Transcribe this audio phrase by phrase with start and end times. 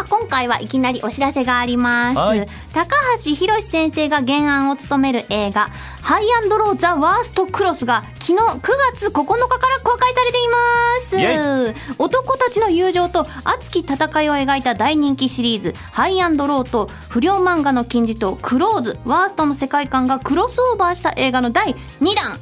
[0.00, 2.46] あ今回はいきなりお知らせがあります、はい。
[2.72, 5.70] 高橋博先生が原案を務める映画
[6.02, 8.60] 「ハイアンドロー・ザ・ワースト・クロス」が昨日9
[8.94, 11.94] 月9日から公開されています。
[11.98, 22.38] 男たちの友情と熱き戦いを描いた大人気シリーズ「ハイアンドロー」と不良漫画の金字塔「クローズ」ワーストの世界観がクロスオーバーした映画の第2弾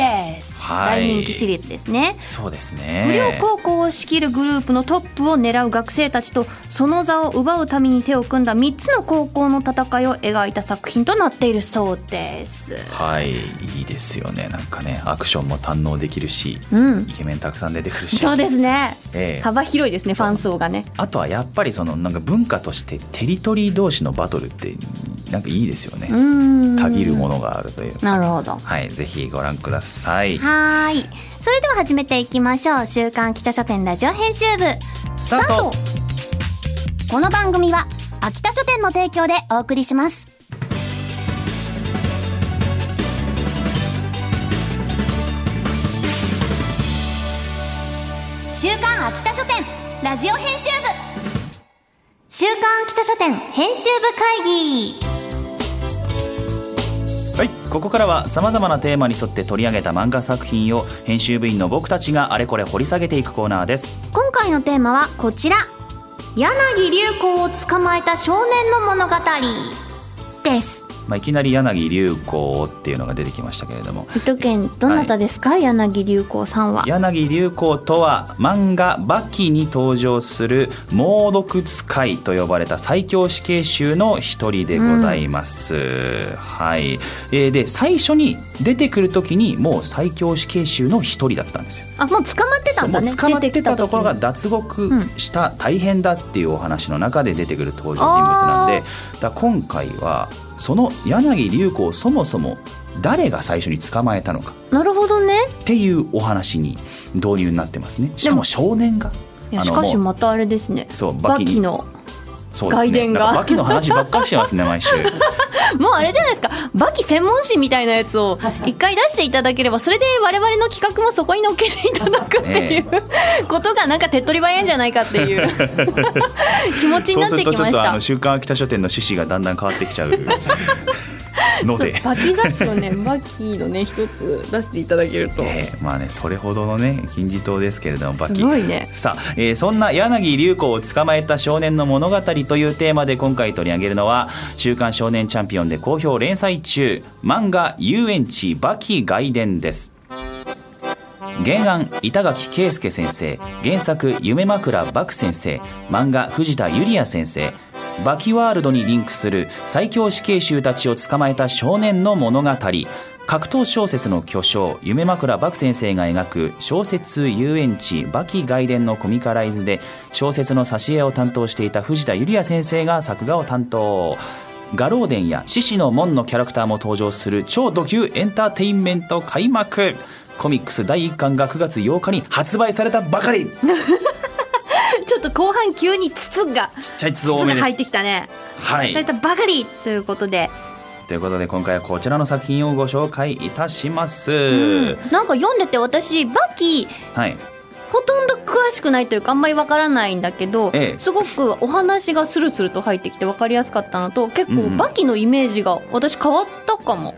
[0.00, 1.08] です、はい。
[1.08, 2.16] 大人気シリーズですね。
[2.26, 2.78] そうです不
[3.14, 12.74] 良ね高校を仕切るグループのトップを狙う学生たちとその座を奪うために手を組んだ3つの高校の戦いを描いた作品となっているそうです。
[12.92, 13.32] はい。
[13.32, 14.48] いいですよね。
[14.48, 17.00] なんかねアクションも堪能できるしうん。
[17.02, 18.18] イケメンたくさん出てくるし。
[18.18, 18.96] そうですね。
[19.12, 19.42] ええ。
[19.42, 20.84] 幅広いですねファン層がね。
[20.96, 24.74] あとはやっぱりそのなんか文化としてテリトリー同士のバトルって
[25.30, 26.08] なんかいいですよね。
[26.76, 28.04] たぎるものがあるという。
[28.04, 28.56] なるほど。
[28.56, 30.38] はいぜひご覧ください。
[30.38, 31.04] はーい。
[31.40, 32.86] それでは始めていきましょう。
[32.86, 34.64] 週刊北書店ラジオ編集部。
[35.16, 35.70] スタート。
[37.10, 37.86] この番組は
[38.20, 40.26] 秋田書店の提供でお送りします。
[48.48, 49.64] 週刊秋田書店
[50.02, 50.88] ラジオ編集部。
[52.28, 55.00] 週刊秋田書店編集部会議。
[55.00, 55.09] はい
[57.70, 64.00] ここからはさまざまなテーマに沿って取り上げた漫画作品を編集部員の僕たちがあれこれ掘り下げていくコーナーです。
[64.12, 65.56] 今回のテーマはこちら。
[66.36, 69.14] 柳流行を捕まえた少年の物語
[70.42, 70.89] です。
[71.10, 74.06] まあ、いきなり柳流子っていうのが出てきましたけれども。
[74.14, 76.84] 伊藤健どなたですか、柳流子さんは。
[76.86, 85.74] 柳流子とは漫画「バキ」に登場する猛毒使いと呼ばれた最強死刑囚の一人でございます、
[86.38, 87.00] はい、
[87.32, 91.86] えーで最初に出てくる時にもう最強死刑囚の一人だったんですよ。
[91.98, 98.82] あもう捕まってたんだね捕まってたところが脱獄した大変だっていうお話の中で出てくる登場人物なんで
[99.20, 100.28] だ今回は
[100.60, 102.58] その柳流子をそもそも
[103.00, 104.54] 誰が最初に捕まえたのか。
[104.70, 105.34] なるほどね。
[105.60, 106.76] っていうお話に
[107.14, 108.12] 導入になってますね。
[108.16, 109.10] しかも少年が？
[109.62, 110.86] しかしまたあれですね。
[110.92, 111.84] そうバキの
[112.52, 113.08] そうですね。
[113.14, 114.88] バキの話ばっかりしてますね 毎週。
[115.78, 116.50] もうあれじゃないですか。
[116.74, 125.48] バキ専門誌みたいなやつを一回出していただければそれで我々の企画もそこに乗っけていただくっていうことがなんか手っ取り早いんじゃないかっていう
[126.80, 130.10] 気持ちになってそうするときましたちょっとあの「週刊秋田書店」の趣旨がだんだん変わってきちゃう
[131.64, 132.00] ので。
[132.04, 135.42] バキ雑誌をねバキのね 一つ出していただけると。
[135.42, 138.36] えーまあねそれほどのね金字塔ですけれどもバキ。
[138.36, 138.88] すごいね。
[138.92, 149.92] さあ、えーそんな柳流子を捕まえた少年の物語というテーマで今回取り上げるのは「週刊少年チャンピオン」で好評連載中漫画「遊園地バキ外伝」です。
[151.44, 153.38] 原案板垣圭介先生。
[153.64, 155.60] 原作夢枕漠先生。
[155.90, 157.52] 漫画藤田ゆりや先生
[158.04, 162.50] バキワールドにリンクする最強死刑囚たちを捕まえた少年の物語。
[163.26, 169.78] 格闘小説の巨匠夢枕漠先生が描く小説遊園地バキ外伝のコミカライズで
[170.10, 174.16] 小説の挿絵を担当していた藤田ゆりや先生が作画を担当。
[174.74, 179.94] ガローデンや獅子の門のキャラクターも登場する超ド級エンターテインメント開幕。
[180.38, 183.50] コミックス第1巻が9月8日に発売されたばかり
[185.30, 188.28] と後半急に筒がちゃいつ多筒が入ってめですきたね。
[188.58, 188.92] はい。
[188.92, 190.50] されたばかりということで、
[191.08, 197.36] ということで今回はこちらの作品をご紹介いたします、なんか読んでて私バキはい。
[197.90, 200.98] ほとんど詳しくないというかあんまりわからないんだけど、ええ。
[200.98, 204.76] すごくお話がスルスルと入ってきて分かりやすかったのと結構うんうん。
[204.76, 207.14] バキのイメージが私変わったかも。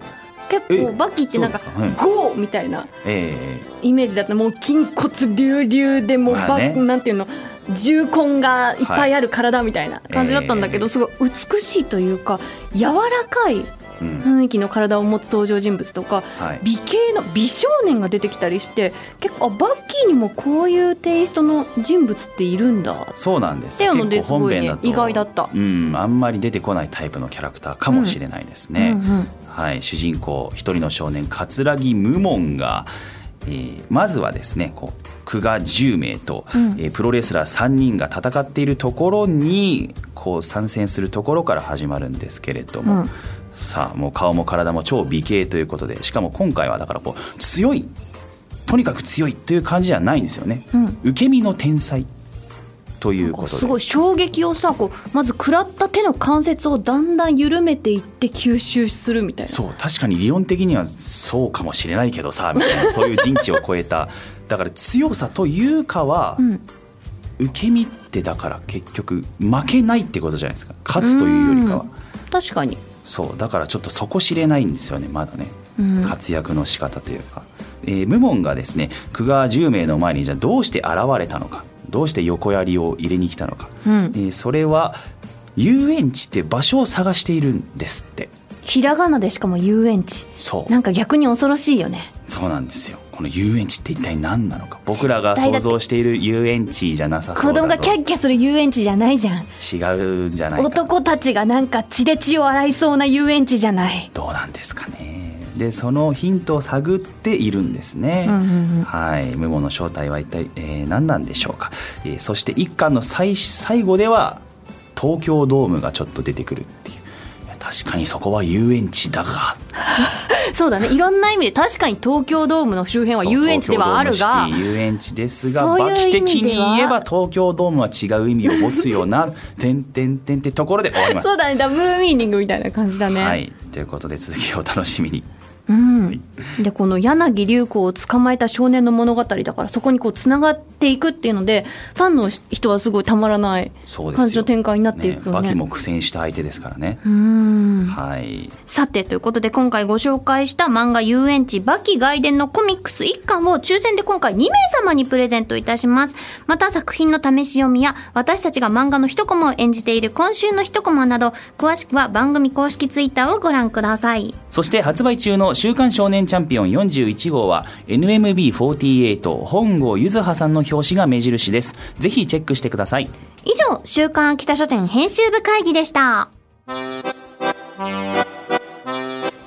[0.48, 1.58] 結構えバキってなんか
[1.98, 3.60] ゴーみたいなえ。
[3.82, 4.34] イメージだった。
[4.34, 6.74] もう筋骨隆々でもうバ、まあね。
[6.74, 7.26] なんていうの？
[7.70, 12.40] 重根がいっぱいある体みたいな感じだったんだけど、ええすごい美しいというか
[12.74, 12.92] 柔ら
[13.28, 14.18] かいーうん。
[14.18, 22.92] 雰囲気の体を持つ登場人物とかはい、美形の美少年が出てきたりして結構あバッキーにもこういうテイストの人物っているんだ。
[22.92, 25.48] っそうなんですていうのですね意外だった。
[25.52, 32.86] うんあんまり出てこないタイプのキャラクターかもしれないですね、うんうんはい、主人公一人の少年桂木無門が
[33.46, 36.44] えーまずはですねこう久我10名と、
[36.78, 43.10] えープロレスラー3人が戦っているところにこう参戦するところから始まるんですけれども、うん。
[43.54, 47.86] さあもう顔も体も超美形ということでしかも今回はだからこう強い
[48.66, 50.98] とにかく強いという感じじゃないんですよね、うん。
[51.02, 52.06] 受け身の天才
[53.02, 53.56] ということで。
[53.56, 59.52] すごい衝撃をさこうまず食らった手の関節をだんだん緩めていって吸収するみたいな。
[59.52, 64.08] そう確かに理論的にはそうかもしれないけどさみたいな そういう人知を超えた。
[64.46, 66.60] だから強さというかは、うん。
[67.38, 70.74] 受け身ってだから結局負けないってことじゃないですか。
[70.86, 71.86] 勝つというよりかは。
[72.30, 72.78] 確かに。
[73.04, 75.48] そうだからちょっとそこ知れないんですよねまだね、
[75.80, 76.04] うん。
[76.04, 77.42] 活躍の仕方というか、
[77.82, 83.92] えー、無門がですね久我10名の前にじゃあどうして現れたのかどうして横槍を入れに来たのか、うん。
[83.92, 84.94] えーそれは
[85.54, 88.30] 遊園地って場所を探しているんですって。
[88.62, 90.24] ひらがなでしかも遊園地。
[90.34, 90.72] そう。
[90.72, 92.00] なんか逆に恐ろしいよね。
[92.26, 92.98] そうなんですよ。
[93.10, 94.80] この遊園地って一体何なのか。
[94.86, 99.42] 僕らが想像している遊園地じゃなさそうだと子供がキャッキャする遊園地じゃないじゃん。
[99.42, 104.10] 違うんじゃないか男たちがなんか血で血を洗いそうな遊園地じゃない。
[104.14, 105.11] どうなんですかね
[105.56, 108.84] でそのヒントを探っているんですね、うんうんうん。
[108.84, 109.26] はい。
[109.36, 111.70] 無謀の正体は一体、えー何なんでしょうか、
[112.04, 114.40] えーそして一巻の最最後では
[114.98, 117.02] 東京ドームがちょっと出てくるっていう。
[117.62, 119.56] 確かにそこは遊園地だが。
[120.52, 120.88] そうだね。
[120.88, 124.48] いろんな意味で確かに東京ドームの周辺は遊園地ではあるが。
[124.48, 129.28] 遊園地ですがそういうバキ的に言えば東京ドームは違う意味を持つような
[129.60, 131.28] 「てんてんてん」ってところで終わります。
[131.28, 131.54] そうだね。
[131.54, 133.52] ダブルミーニングみたいな感じだね、はい。
[133.70, 135.22] ということで続きをお楽しみに
[135.68, 136.20] うん、
[136.62, 141.64] でこの柳流子を捕まえた少年の物語だからそこにこうつながっていくっていうので
[141.94, 143.70] ファンの人はすごいたまらない
[144.14, 145.42] 感じの展開になっていくよね。
[145.42, 147.84] バキも苦戦した相手ですからね、うん。
[147.86, 148.50] はい。
[148.66, 156.16] さてということで今回ご紹介した漫画遊園地バキ外伝のコミックス1巻を抽選で今回2名様にプレゼントいたします。
[156.46, 164.34] また作品の試し読みや私たちが漫画の一コマを演じている今週の一コマなど詳しくは番組公式ツイッターをご覧ください。
[164.50, 171.74] そして発売中の「週刊少年チャンピオン41号」は NMB48 本郷ゆずはさんの表紙が目印です。
[171.98, 173.08] ぜひチェックしてください。
[173.44, 176.28] 以上週刊秋田書店編集部会議でした。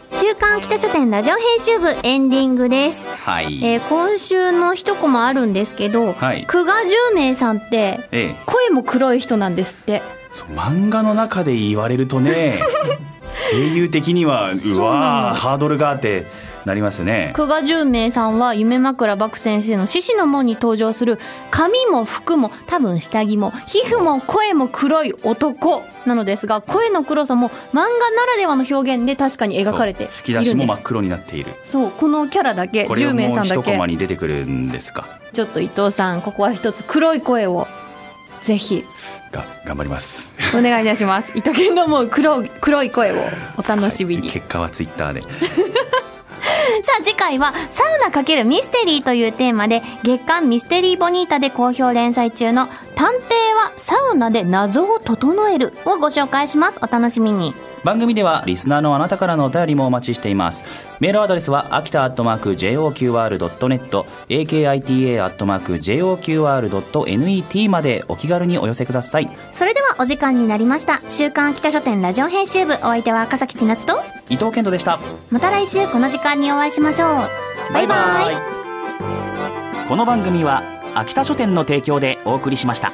[0.09, 6.45] 週刊秋田書店ラジオ編集部エンディングです、はい、えー今週の一コマあるんですけど、はい。
[6.47, 8.35] 久我十名さんってええ。
[8.45, 10.01] 声も黒い人なんですって。
[10.31, 12.59] そう漫画の中で言われるとね
[13.29, 16.25] 声優的にはうわーハードルがあって
[16.65, 17.31] なりますね。
[17.35, 21.19] 久我十名さんは夢枕漠先生の獅子の門に登場する。
[21.51, 23.51] 髪も服も多分下着も。
[23.67, 27.87] 皮膚も声も黒い男なのですが声の黒さも漫画な
[28.25, 30.09] らではの表現で確かに描かれている。
[30.09, 32.85] んです吹き出しも真っ黒になっているそうこのキャラだけ。
[32.85, 37.67] 10これをもう名さんだけ一コマに出てくるんですかちょっと伊藤さんここは一つ黒い声を
[38.45, 38.85] ぜひ。
[39.31, 40.37] が頑張ります。
[40.57, 41.31] お願いいたします。
[41.35, 43.15] 伊藤健のもう黒い黒い声を
[43.57, 45.21] お楽しみに、結果はツイッターで。
[46.83, 56.79] さあ次回はサウナ×ミステリーというテーマで月刊ミステリーボニータで好評連載中の探偵はサウナで謎を整えるをご紹介します。
[56.83, 60.65] お楽しみに番組ではリスナーのあなたからのお便りもお待ちしています。
[60.99, 69.29] メールアドレスは秋田アットマーク JOQR.net akita アットマーク JOQR.net までお気軽にお寄せください。
[69.51, 70.99] それではお時間になりました。
[71.07, 73.99] 週刊秋田書店ラジオ編集部お相手は赤崎千夏と
[74.29, 74.99] 伊藤健人でした。
[75.29, 77.09] また来週この時間にお会いしましょう。
[77.71, 77.95] バイバ
[78.31, 78.55] イ。
[79.87, 80.63] この番組は
[80.95, 82.91] 秋田書店の提供でお送りしました